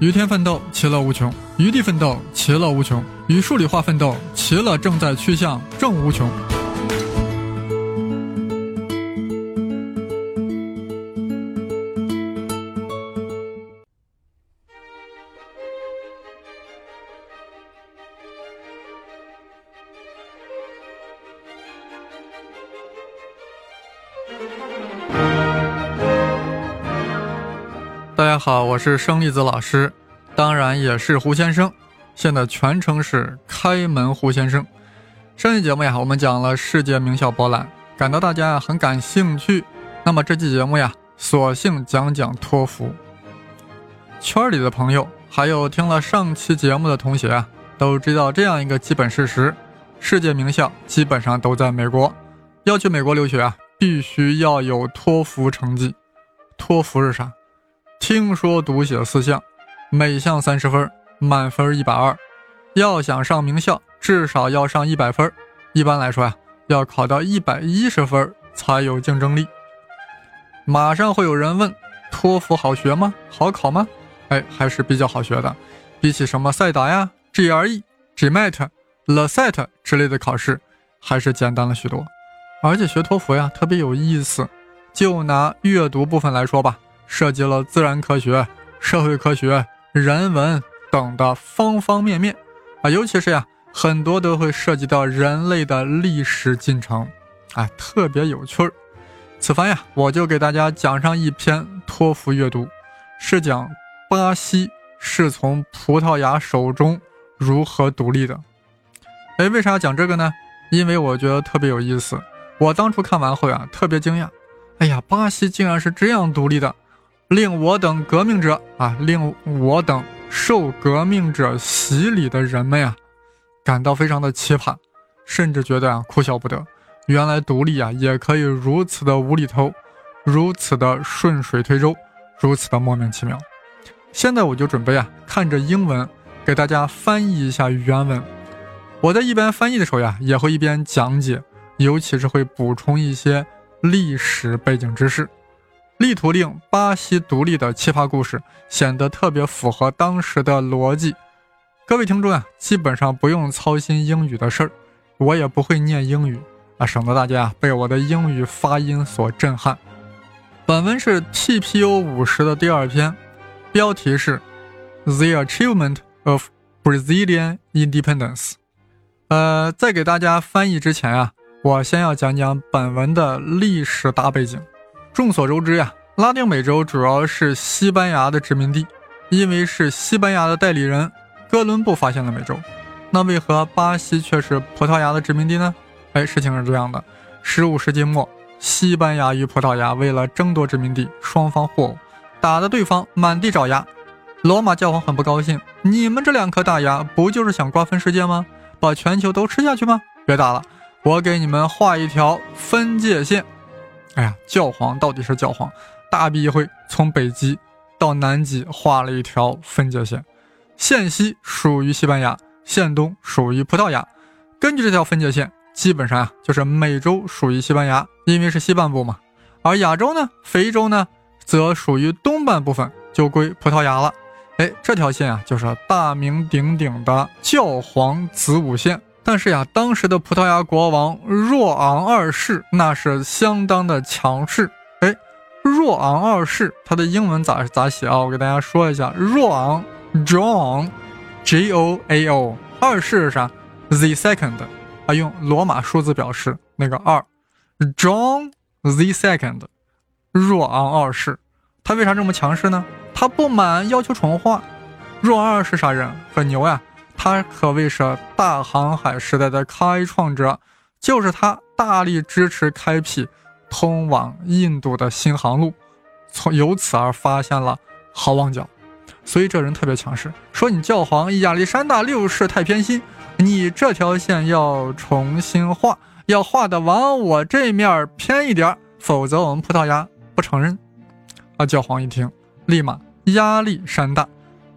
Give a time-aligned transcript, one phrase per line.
[0.00, 6.28] 与天奋斗，其乐无穷；与地奋斗，其乐无穷；与数理化奋斗，其乐正在趋向正无穷。
[28.34, 29.92] 大家好，我是生粒子老师，
[30.34, 31.72] 当然也是胡先生。
[32.16, 34.66] 现在全称是开门胡先生。
[35.36, 39.62] 上期节目呀，我们讲了世界名校博览，感到大家很感兴趣。
[40.02, 42.92] 那么这期节目呀，索性讲讲托福。
[44.18, 49.54] 圈里的朋友，还有听了上期节目的同学啊，都知道这样一个基本事实：
[50.00, 52.12] 世界名校基本上都在美国。
[52.64, 55.94] 要去美国留学啊，必须要有托福成绩。
[56.58, 57.32] 托福是啥？
[58.06, 59.42] 听说读写四项，
[59.88, 62.14] 每项三十分，满分一百二。
[62.74, 65.32] 要想上名校，至少要上一百分。
[65.72, 66.34] 一般来说呀，
[66.66, 69.48] 要考到一百一十分才有竞争力。
[70.66, 71.74] 马上会有人问：
[72.10, 73.14] 托福好学吗？
[73.30, 73.88] 好考吗？
[74.28, 75.56] 哎，还是比较好学的。
[75.98, 77.82] 比起什么赛达呀、GRE、
[78.18, 78.68] GMAT、
[79.06, 80.60] LSAT 之类的考试，
[81.00, 82.04] 还是简单了许多。
[82.62, 84.46] 而且学托福呀，特别有意思。
[84.92, 86.78] 就拿阅读部分来说吧。
[87.06, 88.46] 涉及了自然科学、
[88.80, 92.36] 社会科学、人文等的方方面面
[92.82, 97.08] 啊，尤其是呀，很多都会涉及到人类的历史进程，
[97.54, 98.72] 啊，特别有趣儿。
[99.38, 102.66] 此番呀，我就给大家讲上一篇托福阅读，
[103.20, 103.68] 是讲
[104.08, 107.00] 巴西是从葡萄牙手中
[107.36, 108.40] 如何独立的。
[109.38, 110.32] 哎，为啥讲这个呢？
[110.70, 112.18] 因为我觉得特别有意思。
[112.58, 114.28] 我当初看完后呀，特别惊讶，
[114.78, 116.74] 哎呀，巴西竟然是这样独立的。
[117.28, 122.94] 令我等革命者啊，令我等受革命者洗礼的人们呀，
[123.64, 124.76] 感到非常的奇葩，
[125.24, 126.64] 甚至觉得啊哭笑不得。
[127.06, 129.72] 原来独立啊也可以如此的无厘头，
[130.24, 131.94] 如此的顺水推舟，
[132.40, 133.38] 如此的莫名其妙。
[134.12, 136.08] 现在我就准备啊看着英文
[136.44, 138.22] 给大家翻译一下原文。
[139.00, 141.42] 我在一边翻译的时候呀，也会一边讲解，
[141.78, 143.44] 尤其是会补充一些
[143.80, 145.28] 历史背景知识。
[145.98, 151.14] 力图令巴西独立的奇葩故事显得特别符合当时的逻辑。
[151.86, 154.70] 各位听众啊，基本上不用操心英语的事儿，
[155.18, 156.38] 我也不会念英语
[156.78, 159.78] 啊，省得大家被我的英语发音所震撼。
[160.66, 163.14] 本文是 TPO 五十的第二篇，
[163.70, 164.40] 标题是
[165.04, 166.48] The Achievement of
[166.82, 168.54] Brazilian Independence。
[169.28, 171.32] 呃，在给大家翻译之前啊，
[171.62, 174.60] 我先要讲讲本文的历史大背景。
[175.14, 178.84] 众所周知呀，拉丁美洲主要是西班牙的殖民地，
[179.30, 181.10] 因为是西班牙的代理人，
[181.48, 182.58] 哥伦布发现了美洲。
[183.10, 185.72] 那为何巴西却是葡萄牙的殖民地呢？
[186.14, 187.02] 哎，事情是这样的：
[187.44, 191.98] 十五世纪末，西班牙与葡萄牙为了争夺殖民地，双方互殴，
[192.40, 193.86] 打得对方满地找牙。
[194.42, 198.44] 罗马教皇很不高兴，你们这两颗大牙，不就是想瓜分世界吗？
[198.80, 200.02] 把全球都吃下去吗？
[200.26, 200.60] 别打了，
[201.04, 203.44] 我给你们画一条分界线。
[204.14, 205.70] 哎呀，教皇到底是教皇，
[206.10, 207.58] 大笔一挥，从北极
[207.98, 210.24] 到南极画了一条分界线，
[210.76, 214.06] 线西属于西班牙，线东属于葡萄牙。
[214.60, 219.18] 根据这条分界线，基本上啊就是美洲属于西班牙，因为是西半部嘛。
[219.62, 221.08] 而亚洲呢，非洲呢，
[221.44, 224.12] 则属于东半部分，就归葡萄牙了。
[224.58, 229.00] 哎，这条线啊，就是大名鼎鼎的教皇子午线。
[229.24, 234.70] 但是呀，当时的葡萄牙国王若昂二世那是相当的强势。
[235.00, 235.16] 哎，
[235.62, 238.18] 若昂二世他的英文咋咋写啊？
[238.18, 239.82] 我给大家说一下，若昂
[240.26, 243.50] John，J O A O，二世是啥
[243.88, 244.58] ？The second，
[245.06, 247.24] 啊，用罗马数字表示那个二
[247.96, 248.52] ，John
[248.82, 249.62] the second，
[250.32, 251.38] 若昂二世，
[251.82, 252.84] 他为啥这么强势呢？
[253.14, 254.62] 他不满要求重划。
[255.20, 256.10] 若昂二世啥人？
[256.34, 256.80] 很牛呀。
[257.16, 260.58] 他可谓是大航海时代的开创者，
[261.00, 263.26] 就是他大力支持开辟
[263.70, 265.72] 通往印度的新航路，
[266.30, 267.78] 从由此而发现了
[268.12, 268.68] 好望角，
[269.24, 270.32] 所以这人特别强势。
[270.52, 273.00] 说你教皇亚历山大六世太偏心，
[273.38, 280.78] 你这条线要重新画，要画的往我这面偏一点，否则我们葡萄牙不承认。
[281.56, 282.30] 啊，教皇一听，
[282.66, 284.28] 立马压力山大，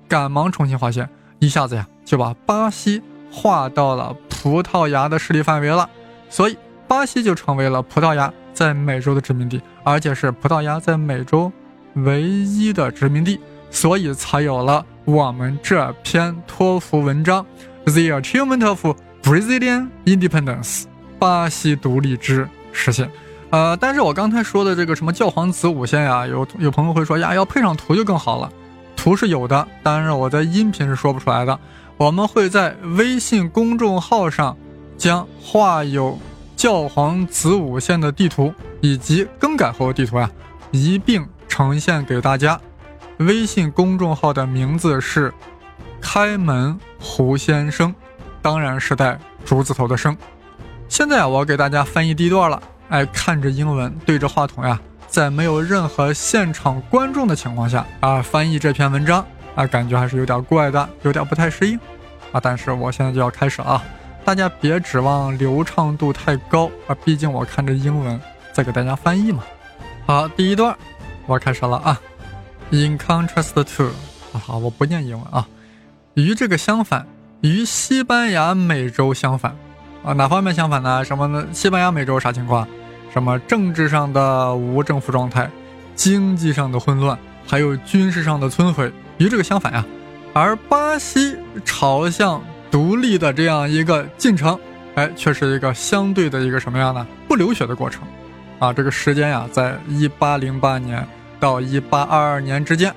[0.08, 1.10] 赶忙重新划线，
[1.40, 1.86] 一下子呀。
[2.08, 5.88] 就把巴西划到了葡萄牙的势力范围了，
[6.30, 6.58] 所以
[6.88, 11.52] 巴西就成为了葡萄牙在美洲的殖民地，而且是葡萄牙在美洲
[11.96, 13.38] 唯一的殖民地，
[13.70, 17.46] 所以才有了我们这篇托福文章
[17.92, 18.86] 《The Achievement of
[19.22, 20.84] Brazilian Independence》
[21.20, 23.12] 巴西独立之实现。
[23.50, 28.50] 呃，但是我刚才说的这个什么教皇子午线呀，有有朋友会说呀，要配上图就更好了。
[28.96, 31.60] 图是有的，但是我在音频是说不出来的。
[31.98, 34.56] 我们会在微信公众号上
[34.98, 36.18] 将画有
[36.56, 40.30] 教皇子午线的地图以及更改后的地图啊
[40.72, 42.60] 一并呈现给大家。
[43.18, 45.34] 微信公众号的名字是
[46.00, 47.94] “开门胡先生”，
[48.44, 50.16] 当然是带竹字头的“生”。
[50.88, 52.62] 现在啊，我给大家翻译第一段了。
[52.90, 59.26] 哎，看着英文，对着话筒呀，在没有任何现场观众的情况下啊，翻译这篇文章
[59.58, 61.78] 啊，感觉还是有点怪的，有点不太适应
[62.32, 62.40] 啊。
[62.40, 63.84] 但是我现在就要开始了啊，
[64.24, 68.22] 大家别指望流畅度太高啊，毕竟我看着英文
[68.54, 69.44] 在给大家翻译嘛。
[70.06, 70.78] 好，第一段
[71.26, 72.00] 我开始了啊。
[72.70, 73.88] In contrast to，
[74.32, 75.48] 啊好，我不念英文啊。
[76.14, 77.08] 与这个相反，
[77.42, 79.56] 与西班牙美洲相反
[80.04, 81.04] 啊，哪方面相反呢？
[81.04, 81.48] 什么呢？
[81.52, 82.68] 西班牙美洲啥情况？
[83.12, 85.50] 什么政治上的无政府状态，
[85.96, 87.18] 经济上的混乱，
[87.48, 89.86] 还有军事上的摧毁，与这个相反呀。
[90.34, 91.36] 而巴西
[91.66, 94.60] 朝向独立的这样一个进程，
[94.96, 97.06] 哎，却是一个相对的一个什么样呢？
[97.28, 98.04] 不流血的过程
[98.60, 98.74] 啊。
[98.74, 101.08] 这个时间呀，在一八零八年。
[101.40, 102.92] 到一八二二年之间，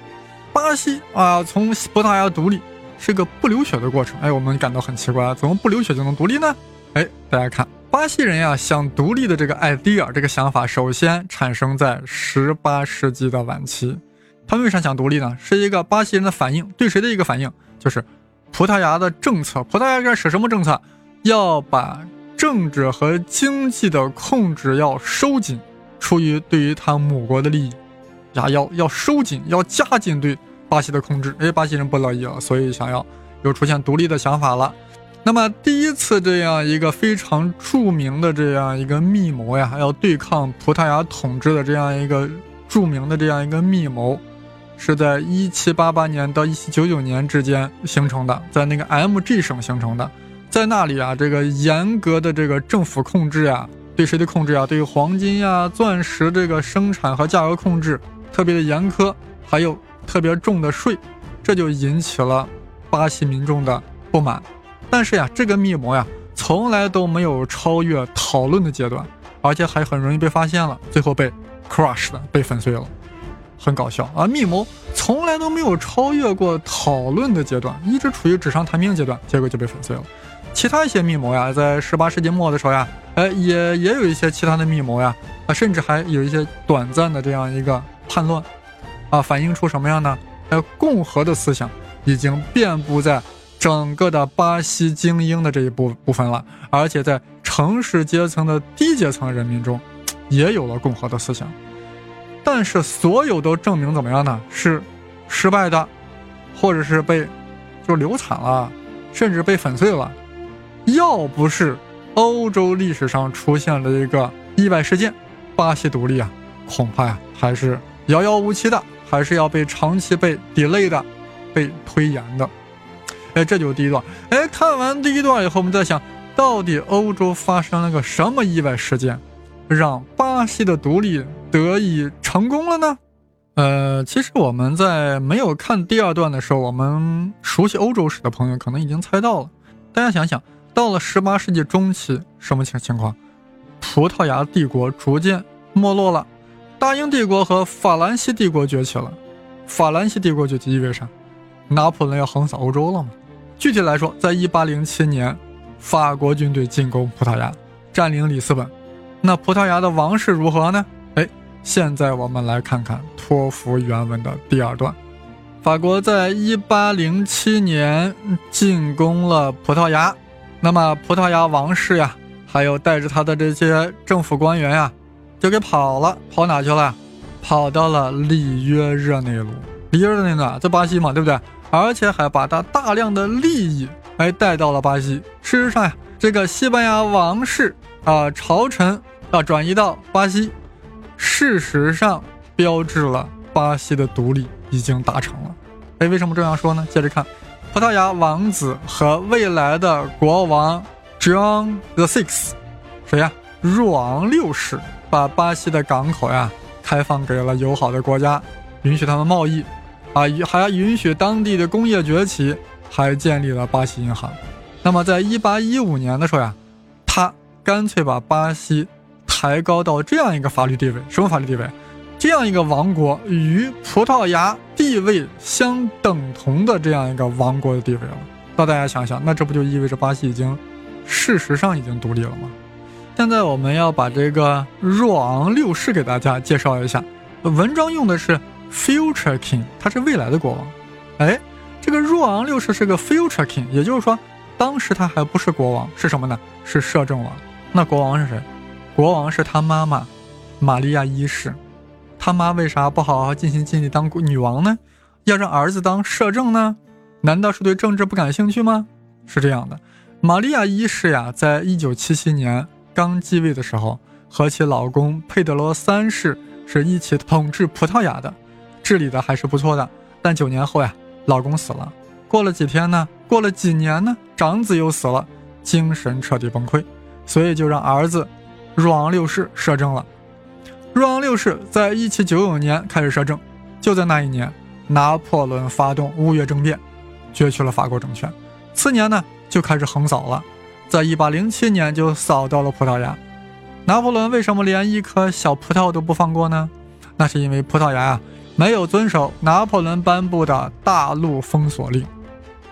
[0.50, 2.58] 巴西啊从葡萄牙独立
[2.98, 4.18] 是个不流血的过程。
[4.22, 6.56] 哎，我们感到很奇怪，怎么不流血就能独立呢？
[6.94, 13.94] 哎，大家看，巴西人呀想独立的这个 idea 这个想法，首先产生在十八世纪的晚期。
[14.50, 15.36] 他们为啥想独立呢？
[15.40, 17.48] 是一个巴西人的反应，对谁的一个反应？
[17.78, 18.04] 就是
[18.50, 19.62] 葡萄牙的政策。
[19.62, 20.82] 葡萄牙该使什么政策？
[21.22, 22.04] 要把
[22.36, 25.60] 政治和经济的控制要收紧，
[26.00, 27.70] 出于对于他母国的利益。
[28.32, 30.36] 呀，要要收紧，要加紧对
[30.68, 31.32] 巴西的控制。
[31.38, 33.06] 哎，巴西人不乐意了，所以想要
[33.42, 34.74] 又出现独立的想法了。
[35.22, 42.28] 那么第一次这样一个非常著名的这样一个密谋呀，要对抗葡萄牙统治的这样一个
[42.68, 44.18] 著名的这样一个密谋，
[44.82, 50.10] 是在一七八八年到一七九九年之间形成的，在那个 M G 省形成的。
[50.48, 54.66] 在那里啊，这个严格的这个政府控制呀，对谁的控制啊？
[54.66, 58.00] 对黄金呀、钻石这个生产和价格控制。
[58.32, 59.14] 特别的严苛，
[59.46, 60.96] 还有特别重的税，
[61.42, 62.48] 这就引起了
[62.88, 64.42] 巴西民众的不满。
[64.88, 69.06] 但是呀，这个密谋呀，从来都没有超越讨论的阶段，
[69.42, 71.30] 而且还很容易被发现了，最后被
[71.68, 72.82] crushed 被粉碎了，
[73.62, 74.26] 很搞笑啊！
[74.26, 80.02] 密谋从来都没有超越过讨论的阶段，一直处于纸上谈兵阶段，结果就被粉碎了。
[80.54, 85.14] 其他一些密谋呀，在十八世纪末的时候呀，哎，也也有一些其他的密谋呀，
[85.46, 87.80] 啊，甚至还有一些短暂的这样一个。
[88.12, 88.42] 叛乱，
[89.10, 90.18] 啊，反映出什么样呢？
[90.48, 91.70] 呃，共和的思想
[92.04, 93.22] 已经遍布在
[93.56, 99.78] 整个的巴西精英的这一部部分了，而且在城市阶层的低阶层人民中，
[100.28, 101.48] 也有了共和的思想。
[102.42, 104.40] 但是，所有都证明怎么样呢？
[104.50, 104.82] 是
[105.28, 105.88] 失败的，
[106.56, 107.26] 或者是被
[107.86, 108.70] 就流产了，
[109.12, 110.10] 甚至被粉碎了。
[110.86, 111.76] 要不是
[112.14, 115.12] 欧洲历史上出现了一个意外事件，
[115.54, 116.30] 巴西独立啊，
[116.68, 117.78] 恐怕呀还是。
[118.06, 121.04] 遥遥无期的，还是要被长期被 delay 的，
[121.54, 122.48] 被推延的。
[123.34, 124.02] 哎，这就是第一段。
[124.30, 126.00] 哎，看完第一段以后，我们在想
[126.34, 129.20] 到底欧洲发生了个什么意外事件，
[129.68, 132.98] 让巴西的独立得以成功了呢？
[133.54, 139.50] 呃，其实我们在没有看第二段的时候，我们熟悉欧洲史的朋友可能已经猜到了。
[139.92, 140.42] 大家想想，
[140.72, 143.14] 到了十八世纪中期，什么情情况？
[143.80, 146.26] 葡萄牙帝国逐渐没落了。
[146.78, 149.12] 大英帝国和法兰西帝国崛起了，
[149.66, 151.08] 法兰西帝国崛起意味着啥？
[151.68, 153.10] 拿破仑要横扫欧洲了吗？
[153.58, 155.36] 具体来说，在一八零七年，
[155.78, 157.52] 法国军队进攻葡萄牙，
[157.92, 158.66] 占领里斯本。
[159.20, 160.86] 那葡萄牙的王室如何呢？
[161.62, 164.94] 现在我们来看看托福原文的第二段。
[165.62, 168.14] 法国在一八零七年
[168.50, 170.14] 进攻了葡萄牙，
[170.60, 174.90] 那么葡萄牙王室呀，还有带着他的这些政府官员呀。
[175.38, 176.94] 就给跑了，跑哪去了？
[177.42, 179.48] 跑到了里约热内卢。
[179.90, 181.40] 里约热内卢在巴西嘛，对不对？
[181.70, 183.88] 而且还把他大量的利益
[184.18, 185.22] 还带到了巴西。
[185.40, 187.74] 事实上呀，这个西班牙王室
[188.04, 189.00] 啊，朝臣
[189.30, 190.50] 啊，转移到巴西，
[191.22, 192.24] 事实上
[192.56, 195.54] 标志了巴西的独立已经达成了。
[195.98, 196.88] 哎，为什么这样说呢？
[196.90, 197.24] 接着看，
[197.74, 200.82] 葡萄牙王子和未来的国王
[201.20, 202.52] John the Sixth，
[203.04, 203.30] 谁呀？
[203.60, 204.80] 若昂六世。
[205.10, 206.48] 把巴西的港口呀
[206.84, 208.40] 开放给了友好的国家，
[208.82, 209.60] 允许他们贸易。
[210.12, 212.56] 啊，还允许当地的工业崛起，
[212.88, 214.30] 还建立了巴西银行。
[214.84, 216.54] 那么，在一八一五年的时候呀，
[217.04, 217.34] 他
[217.64, 218.86] 干脆把巴西
[219.40, 221.66] 抬高到这样一个法律地位，什么法律地位？
[222.18, 228.18] 这样一个王国与葡萄牙地位相等同的这样一个王国的地位了。
[228.54, 230.58] 那大家想想，那这不就意味着巴西已经
[231.06, 232.50] 事实上已经独立了吗？
[233.16, 237.02] 现在我们要把这个若昂六世给大家介绍一下。
[237.40, 238.38] 文章用的是
[238.70, 240.66] future king，他是未来的国王。
[241.16, 241.40] 哎，
[241.80, 244.18] 这个若昂六世是个 future king，也就是说，
[244.58, 246.38] 当时他还不是国王，是什么呢？
[246.62, 247.32] 是摄政王。
[247.72, 248.38] 那国王是谁？
[249.00, 250.06] 国王是他妈妈
[250.58, 251.54] 玛利亚一世。
[252.18, 254.78] 他妈为啥不好好尽心尽力当女王呢？
[255.24, 256.76] 要让儿子当摄政呢？
[257.22, 258.86] 难道是对政治不感兴趣吗？
[259.24, 259.80] 是这样的，
[260.20, 266.36] 玛利亚一世呀，在一九七七年刚继位的时候，和其老公佩德罗三世。
[266.66, 268.32] 是一起统治葡萄牙的，
[268.82, 269.88] 治理的还是不错的。
[270.20, 271.90] 但九年后呀，老公死了。
[272.28, 273.08] 过了几天呢？
[273.26, 274.14] 过了几年呢？
[274.36, 275.26] 长子又死了，
[275.62, 276.84] 精神彻底崩溃，
[277.24, 278.28] 所以就让儿子
[278.74, 280.04] 若昂六世摄政了。
[280.92, 283.38] 若昂六世在一七九九年开始摄政，
[283.80, 284.52] 就在那一年，
[284.88, 286.78] 拿破仑发动五月政变，
[287.32, 288.32] 攫取了法国政权。
[288.74, 290.42] 次年呢，就开始横扫了，
[290.88, 293.16] 在一八零七年就扫到了葡萄牙。
[293.84, 296.68] 拿破仑为什么连一颗小葡萄都不放过呢？
[297.16, 298.20] 那是因为葡萄牙啊
[298.56, 302.04] 没有遵守拿破仑颁布的大陆封锁令。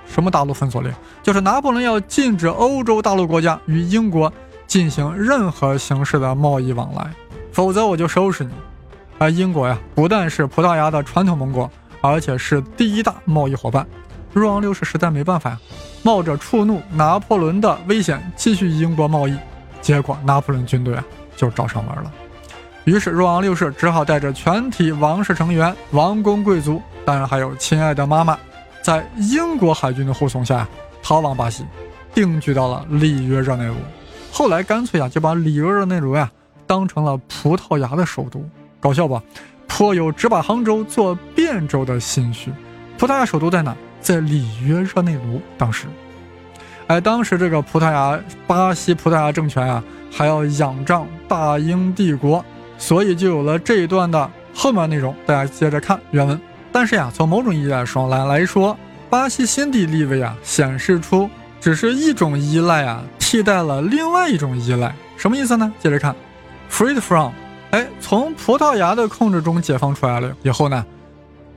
[0.07, 0.93] 什么大陆封锁令？
[1.23, 4.33] 就是拿破仑要禁止欧洲大陆国家与英国
[4.69, 7.11] 进行任何形式的贸易往来，
[7.51, 8.53] 否则我就收拾你。
[9.19, 11.69] 而英国呀，不但是葡萄牙的传统盟国，
[12.01, 13.85] 而且是第一大贸易伙伴。
[14.33, 15.59] 若昂六世实在没办法呀，
[16.05, 19.37] 冒着触怒拿破仑的危险，继续英国贸易。
[19.81, 22.13] 结果拿破仑军队啊就找上门了，
[22.85, 28.37] 于是若昂六世只好带着全体王室成员、王公贵族，当然还有亲爱的妈妈，
[28.83, 30.67] 在英国海军的护送下
[31.03, 31.65] 逃往巴西，
[32.13, 33.75] 定居到了里约热内卢。
[34.39, 36.31] 后来干脆啊就把里约热内卢呀
[36.65, 38.41] 当成了葡萄牙的首都，
[38.79, 39.21] 搞笑吧？
[39.67, 42.53] 颇有只把杭州做汴州的心绪。
[42.97, 43.75] 葡萄牙首都在哪？
[44.01, 45.43] 在里约热内卢。
[45.57, 45.89] 当时。
[46.87, 48.17] 哎，当时这个葡萄牙、
[48.47, 52.45] 巴西葡萄牙政权啊，还要仰仗大英帝国，
[52.79, 55.13] 所以就有了这一段的后面内容。
[55.27, 56.41] 大家接着看原文。
[56.71, 58.79] 但是呀，从某种意义来说来来说，
[59.11, 61.29] 巴西新地立位啊，显示出
[61.61, 64.97] 只是一种依赖啊，替代了另外一种依赖。
[65.19, 65.71] 什么意思呢？
[65.79, 66.17] 接着看
[66.71, 67.31] ，freed from，
[67.73, 70.83] 哎，从葡萄牙的控制中解放出来了以后呢，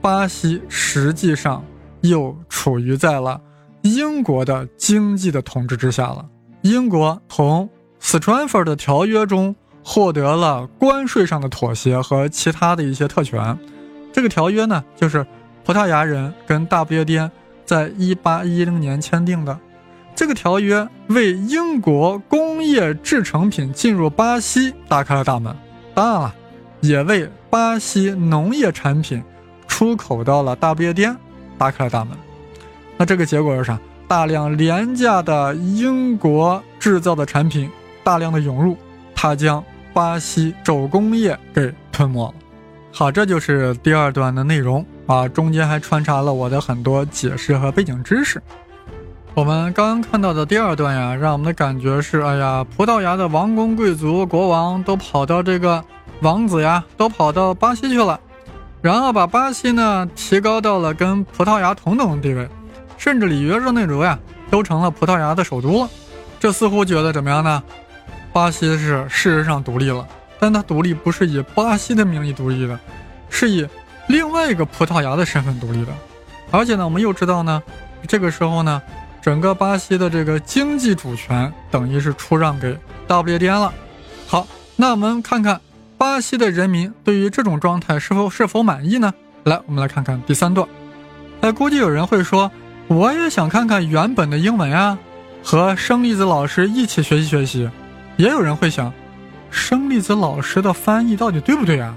[0.02, 1.64] 巴西实际上
[2.02, 3.40] 又处于在了。
[3.84, 6.26] 英国的经济的统治之下了。
[6.64, 7.70] 英国从
[8.02, 13.58] 斯特福的条约中获得了关税上的妥协和其他的一些特权。
[14.12, 15.26] 这个条约呢，就是
[15.64, 17.32] 葡萄牙人跟大不列颠
[17.64, 19.58] 在一八一零年签订的。
[20.16, 25.56] 这个条约为英国工业制成品进入巴西打开了大门，
[25.96, 26.36] 当然了，
[26.82, 29.24] 也为巴西农业产品
[29.68, 31.16] 出口到了大不列颠
[31.58, 32.16] 打开了大门。
[32.98, 33.80] 那这个结果是啥？
[34.08, 37.70] 大量廉价的英国制造的产品
[38.04, 38.78] 大量的涌入，
[39.16, 39.64] 它将
[39.94, 42.34] 巴西手工业给吞没了。
[42.92, 48.42] 好，这就是第二段的内容啊，中间还穿插了我的很多解释和背景知识。
[49.34, 55.82] 我们刚刚看到的第二段呀，让我们的感觉是：哎呀，葡萄牙的王公贵族、国王都跑到这个
[56.22, 58.20] 王子呀，都跑到巴西去了，
[58.82, 62.48] 然后把巴西呢提高到了跟葡萄牙同等地位。
[62.98, 64.20] 甚至里约热内卢呀，
[64.52, 65.90] 都成了葡萄牙的首都了。
[66.40, 67.64] 这似乎觉得怎么样呢？
[68.34, 70.06] 巴西是事实上独立了，
[70.40, 72.78] 但它独立不是以巴西的名义独立的，
[73.30, 73.66] 是以
[74.08, 75.92] 另外一个葡萄牙的身份独立的。
[76.52, 77.64] 而且呢，我们又知道呢，
[78.08, 78.80] 这个时候呢，
[79.22, 83.74] 整个巴西的这个经济主权等于是出让给大不列颠了。
[84.28, 85.60] 好，那我们看看
[85.98, 89.14] 巴西的人民对于这种状态是否是否满意呢？
[89.44, 90.68] 来，我们来看看第三段。
[91.42, 92.52] 哎，估计有人会说。
[92.88, 94.98] 我也想看看原本的英文啊，
[95.42, 97.70] 和生粒子老师一起学习学习。
[98.18, 98.92] 也有人会想，
[99.50, 101.96] 生粒子老师的翻译到底对不对啊？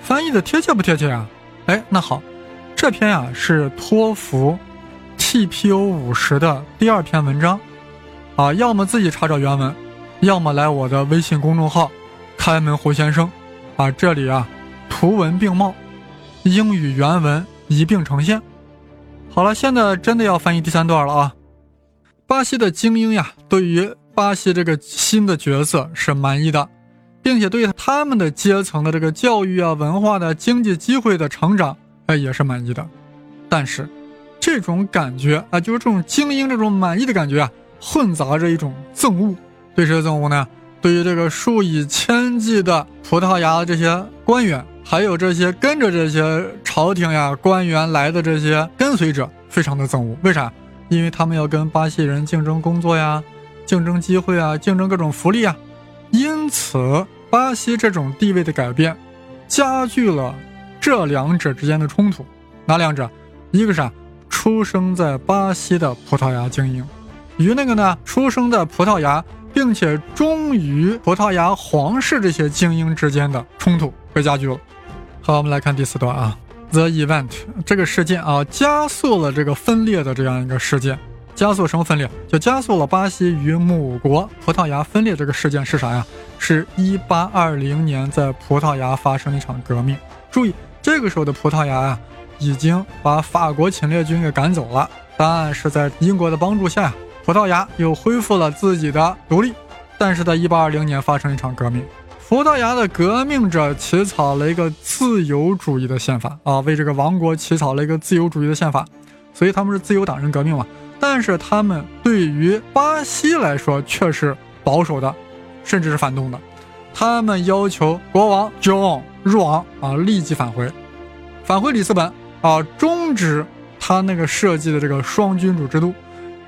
[0.00, 1.26] 翻译的贴切不贴切啊？
[1.66, 2.22] 哎，那好，
[2.76, 4.56] 这篇啊是托福
[5.26, 7.58] TPO 五十的第二篇文章，
[8.36, 9.74] 啊，要么自己查找原文，
[10.20, 11.90] 要么来我的微信公众号
[12.38, 13.28] “开门胡先生”，
[13.76, 14.46] 啊，这里啊
[14.88, 15.74] 图文并茂，
[16.44, 18.40] 英语原文一并呈现。
[19.28, 21.34] 好了，现在真的要翻译第三段了啊！
[22.28, 26.66] 巴西的精英呀，对于巴西这个新的角色是满意的，
[27.20, 32.88] 并且对他们的阶层的这个教育啊、文化的经济机会的成长，哎，也是满意的。
[33.48, 33.88] 但是，
[34.46, 37.50] 这种感觉啊，就是这种精英这种满意的感觉啊，
[37.80, 39.34] 混杂着一种憎恶。
[39.74, 40.46] 对谁的憎恶呢？
[40.80, 50.16] 对于这个数以千计的葡萄牙这些官员，还有这些跟着这些朝廷呀官员来的这些跟随者，非常的憎恶。
[50.22, 50.52] 为啥？
[50.90, 53.20] 因为他们要跟巴西人竞争工作呀，
[53.64, 55.56] 竞争机会啊，竞争各种福利啊。
[56.12, 58.96] 因此，巴西这种地位的改变，
[59.48, 60.32] 加剧了
[60.80, 62.24] 这两者之间的冲突。
[62.64, 63.10] 哪两者？
[63.50, 63.80] 一个是
[64.46, 66.86] 出生在巴西的葡萄牙精英，
[67.36, 74.56] 与那个呢出生在葡萄牙并且忠于葡萄牙皇室这些精英之间的冲突被加剧了。
[75.20, 76.38] 好，我们来看第四段啊
[76.70, 77.26] ，The event
[77.64, 80.96] 这个事件啊，加速了这个分裂的这样一个事件。
[81.34, 82.08] 加速什么分裂？
[82.28, 86.06] 就加速了巴西与母国葡萄牙分裂这个事件是啥呀？
[86.38, 89.96] 是一八二零年在葡萄牙发生一场革命。
[90.30, 92.00] 注意，这个时候的葡萄牙啊，
[92.38, 96.92] 已经把法国侵略军给赶走了，但是在英国的帮助下，
[97.24, 99.52] 葡萄牙又恢复了自己的独立。
[99.98, 101.82] 但是在一八二零年发生一场革命，
[102.28, 108.84] 葡萄牙的革命者起草了一个自由主义的宪法啊，为这个王国起草了一个自由主义的宪法，
[109.32, 110.66] 所以他们是自由党人革命嘛。
[111.00, 115.14] 但是他们对于巴西来说却是保守的，
[115.64, 116.38] 甚至是反动的。
[116.92, 120.70] 他们要求国王 John 入王啊，立即返回，
[121.44, 122.12] 返回里斯本
[122.46, 123.44] 啊，终止
[123.80, 125.92] 他那个设计的这个双君主制度，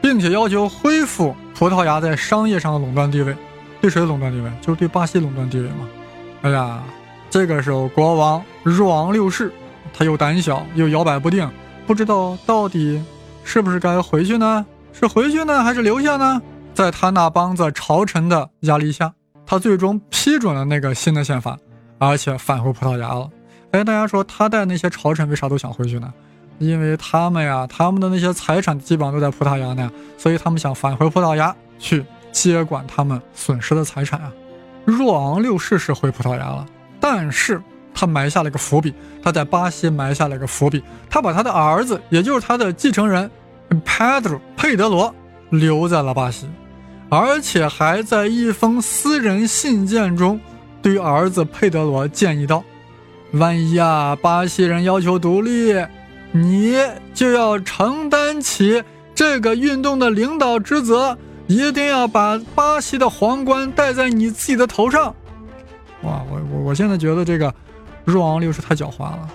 [0.00, 3.36] 并且要求恢复葡萄牙在商业上的垄断地位。
[3.80, 4.48] 对谁的垄断地位？
[4.60, 5.88] 就是对巴西垄断地位嘛。
[6.42, 6.80] 哎呀，
[7.28, 9.52] 这个时候国王若昂六世，
[9.92, 11.50] 他又胆小又摇摆不定，
[11.84, 13.02] 不知道到底。
[13.42, 14.64] 是不是该回去呢？
[14.92, 16.40] 是回去呢，还是留下呢？
[16.74, 19.12] 在他那帮子朝臣的压力下，
[19.46, 21.58] 他最终批准了那个新的宪法，
[21.98, 23.28] 而且返回葡萄牙了。
[23.70, 26.12] 哎，大家说他带那些朝臣为啥都想回去呢？
[26.58, 34.32] 因为他们呀，他们的那些财产基本上都在葡萄牙呢，所以他们想返回葡萄牙去接管他们损失的财产啊。
[34.84, 36.66] 若昂六世是回葡萄牙了，
[37.00, 37.62] 但是。
[38.00, 43.28] 他埋下了一个伏笔，他在巴西埋下了一个伏笔，他把他的儿子，也就是他的继承人
[43.84, 45.12] ，Pedro 佩德罗
[45.50, 46.48] 留在了巴西，
[47.08, 50.38] 而且还在一封私人信件中
[50.80, 52.62] 对儿子佩德罗建议道
[53.32, 55.74] ：“万一啊，巴西人要求独立，
[56.32, 56.76] 你
[57.14, 58.82] 就要承担起
[59.14, 65.14] 这个运动的领导职责，一定要把巴西的皇冠戴在你自己的头上。”
[66.02, 67.54] 哇，我我我现在觉得这个。
[68.04, 69.28] 若昂六世太狡猾了，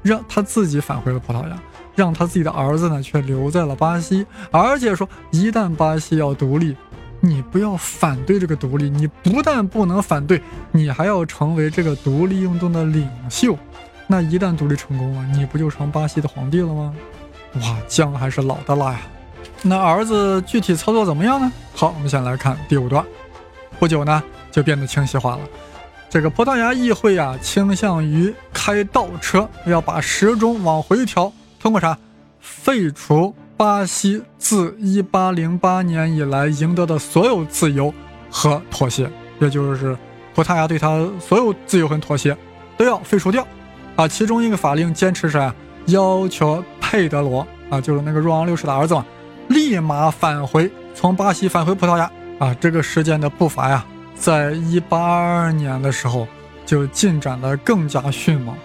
[0.00, 1.60] 让他自己返回了葡萄牙，
[1.96, 6.76] 让他自己的儿子呢却留在了巴西，而且说一旦巴西要独立，
[7.24, 13.56] 你不要反对这个独立，你不但不能反对，你还要成为这个独立运动的领袖。
[14.06, 16.94] 那一旦独立成功了，你不就成巴西的皇帝了吗？
[17.54, 19.00] 哇，姜还是老的辣呀！
[19.62, 21.50] 那儿子具体操作怎么样呢？
[21.74, 23.02] 好，我们先来看第五段，
[23.78, 25.40] 不久呢就变得清晰化了。
[26.10, 31.32] 这个葡萄牙议会啊，倾向于开倒车，要把时钟往回调。
[31.58, 31.96] 通过啥？
[32.40, 37.92] 废除巴西自1808年以来赢得的所有自由
[38.30, 39.96] 和妥协，也就是
[40.34, 42.36] 葡萄牙对他所有自由和妥协
[42.76, 43.46] 都要废除掉。
[43.96, 45.54] 啊，其中一个法令坚持啥？
[45.86, 49.06] 要求佩德罗啊，就是那个若昂六世的儿子嘛，
[49.48, 52.10] 立马返回，从巴西返回葡萄牙。
[52.40, 53.84] 啊，这个事件的步伐呀。
[54.16, 56.26] 在一八二二年的时候，
[56.66, 58.56] 就进展得更加迅猛。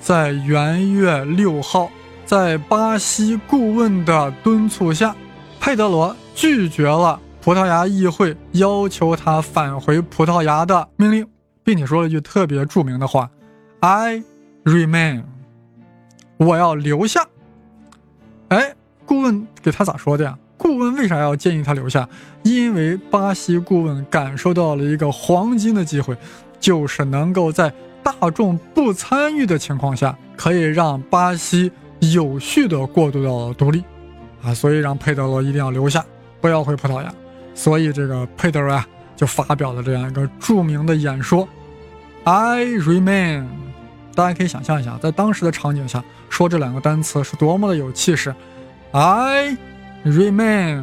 [0.00, 1.90] 在元月六号，
[2.32, 5.14] 在巴西顾问的敦促下，
[5.60, 11.26] 佩德罗拒绝了葡萄牙议会要求他返回葡萄牙的命令，
[11.62, 13.30] 并且说了一句特别著名的话
[13.80, 14.22] ：“I
[14.64, 15.24] remain，
[16.38, 17.28] 我要留下。”
[18.48, 20.38] 哎，顾问给他咋说的呀？
[20.56, 22.08] 顾问为啥要建议他留下？
[22.44, 26.16] 因为巴西顾问感受到了一个黄金的机会，
[26.58, 27.70] 就是能够在
[28.02, 31.70] 大众不参与的情况下，可以让巴西
[32.10, 33.82] 有序的过渡到独立，
[34.42, 36.04] 啊，所以让佩德罗一定要留下，
[36.40, 37.12] 不要回葡萄牙。
[37.54, 41.48] 所以这个佩德罗啊，就发表了这样一个著名的演说
[42.24, 43.46] ：“I remain。”
[44.14, 48.34] 大家可以想象一下，在当时的场景下说这两个单词是多么的有气势
[48.92, 49.56] ，I。
[50.04, 50.82] Remain。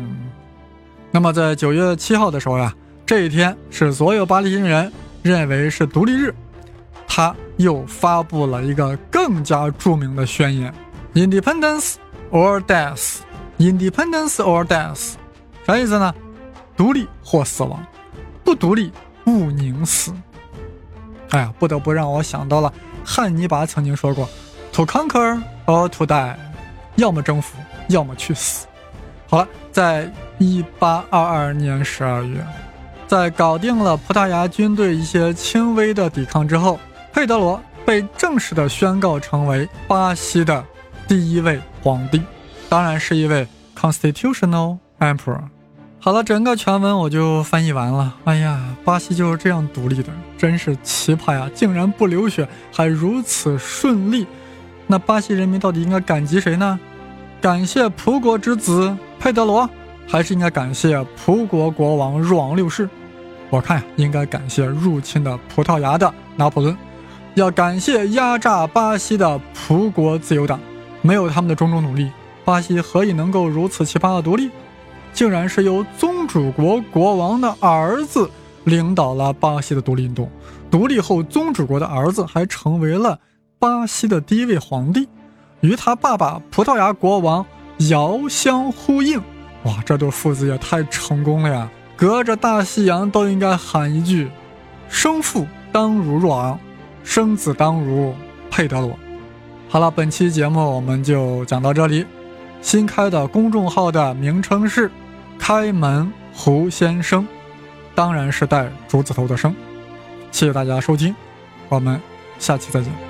[1.12, 2.74] 那么在九月七号的时候呀，
[3.06, 4.90] 这一天是所有巴黎人
[5.22, 6.34] 认为是独立日，
[7.06, 10.74] 他又发布了一个更加著名的宣言
[11.14, 11.96] ：Independence
[12.32, 13.20] or death。
[13.58, 15.16] Independence or death，
[15.68, 16.16] 啥意思呢？
[16.78, 17.86] 独立或死亡，
[18.42, 18.90] 不独立
[19.26, 20.14] 勿宁死。
[21.32, 24.30] 哎呀，不得不让我想到了汉尼拔曾经说过
[24.72, 26.38] ：To conquer or to die。
[26.96, 27.58] 要么征服，
[27.90, 28.66] 要么去死。
[29.30, 32.42] 好了，在一八二二年十二月，
[33.08, 36.80] 在搞定了葡萄牙军队一些轻微的抵抗之后，
[37.12, 40.64] 佩德罗被正式的宣告成为巴西的
[41.10, 42.22] 第一位皇帝，
[42.70, 45.42] 当然是一位 constitutional emperor。
[46.00, 48.16] 好了，整个全文我就翻译完了。
[48.26, 51.50] 哎呀，巴西就是这样独立的，真是奇葩呀！
[51.52, 54.28] 竟然不流血，还如此顺利。
[54.86, 56.80] 那巴西人民到底应该感激谁呢？
[57.42, 58.96] 感谢葡国之子。
[59.20, 59.68] 佩德罗
[60.08, 62.88] 还是应该感谢葡国国王若昂六世，
[63.50, 66.78] 我看，应该感谢入侵的葡萄牙的拿破仑，
[67.34, 70.60] 要感谢压榨巴西的葡国自由党，
[71.02, 72.12] 没有他们的种种努力，
[72.44, 74.50] 巴西何以能够如此奇葩的独立？
[75.14, 78.30] 竟然是由宗主国国王的儿子
[78.64, 80.30] 领导了巴西的独立运动，
[80.70, 83.20] 独立后，宗主国的儿子还成为了
[83.58, 85.08] 巴西的第一位皇帝，
[85.62, 87.46] 与他爸爸葡萄牙国王。
[87.88, 89.22] 遥相呼应，
[89.64, 91.72] 哇，这对父子也太成功了呀！
[91.96, 94.30] 隔着大西洋都应该喊一句
[94.92, 96.60] ：“生父当如若昂，
[97.06, 98.14] 生子当如
[98.52, 99.00] 佩德罗。”
[99.72, 102.04] 好了，本期节目我们就讲到这里。
[102.60, 104.90] 新开的公众号的名称是
[105.38, 107.26] “开门胡先生”，
[107.94, 109.56] 当然是带竹字头的“生”。
[110.34, 111.16] 谢谢大家收听，
[111.70, 112.02] 我们
[112.40, 113.09] 下期再见。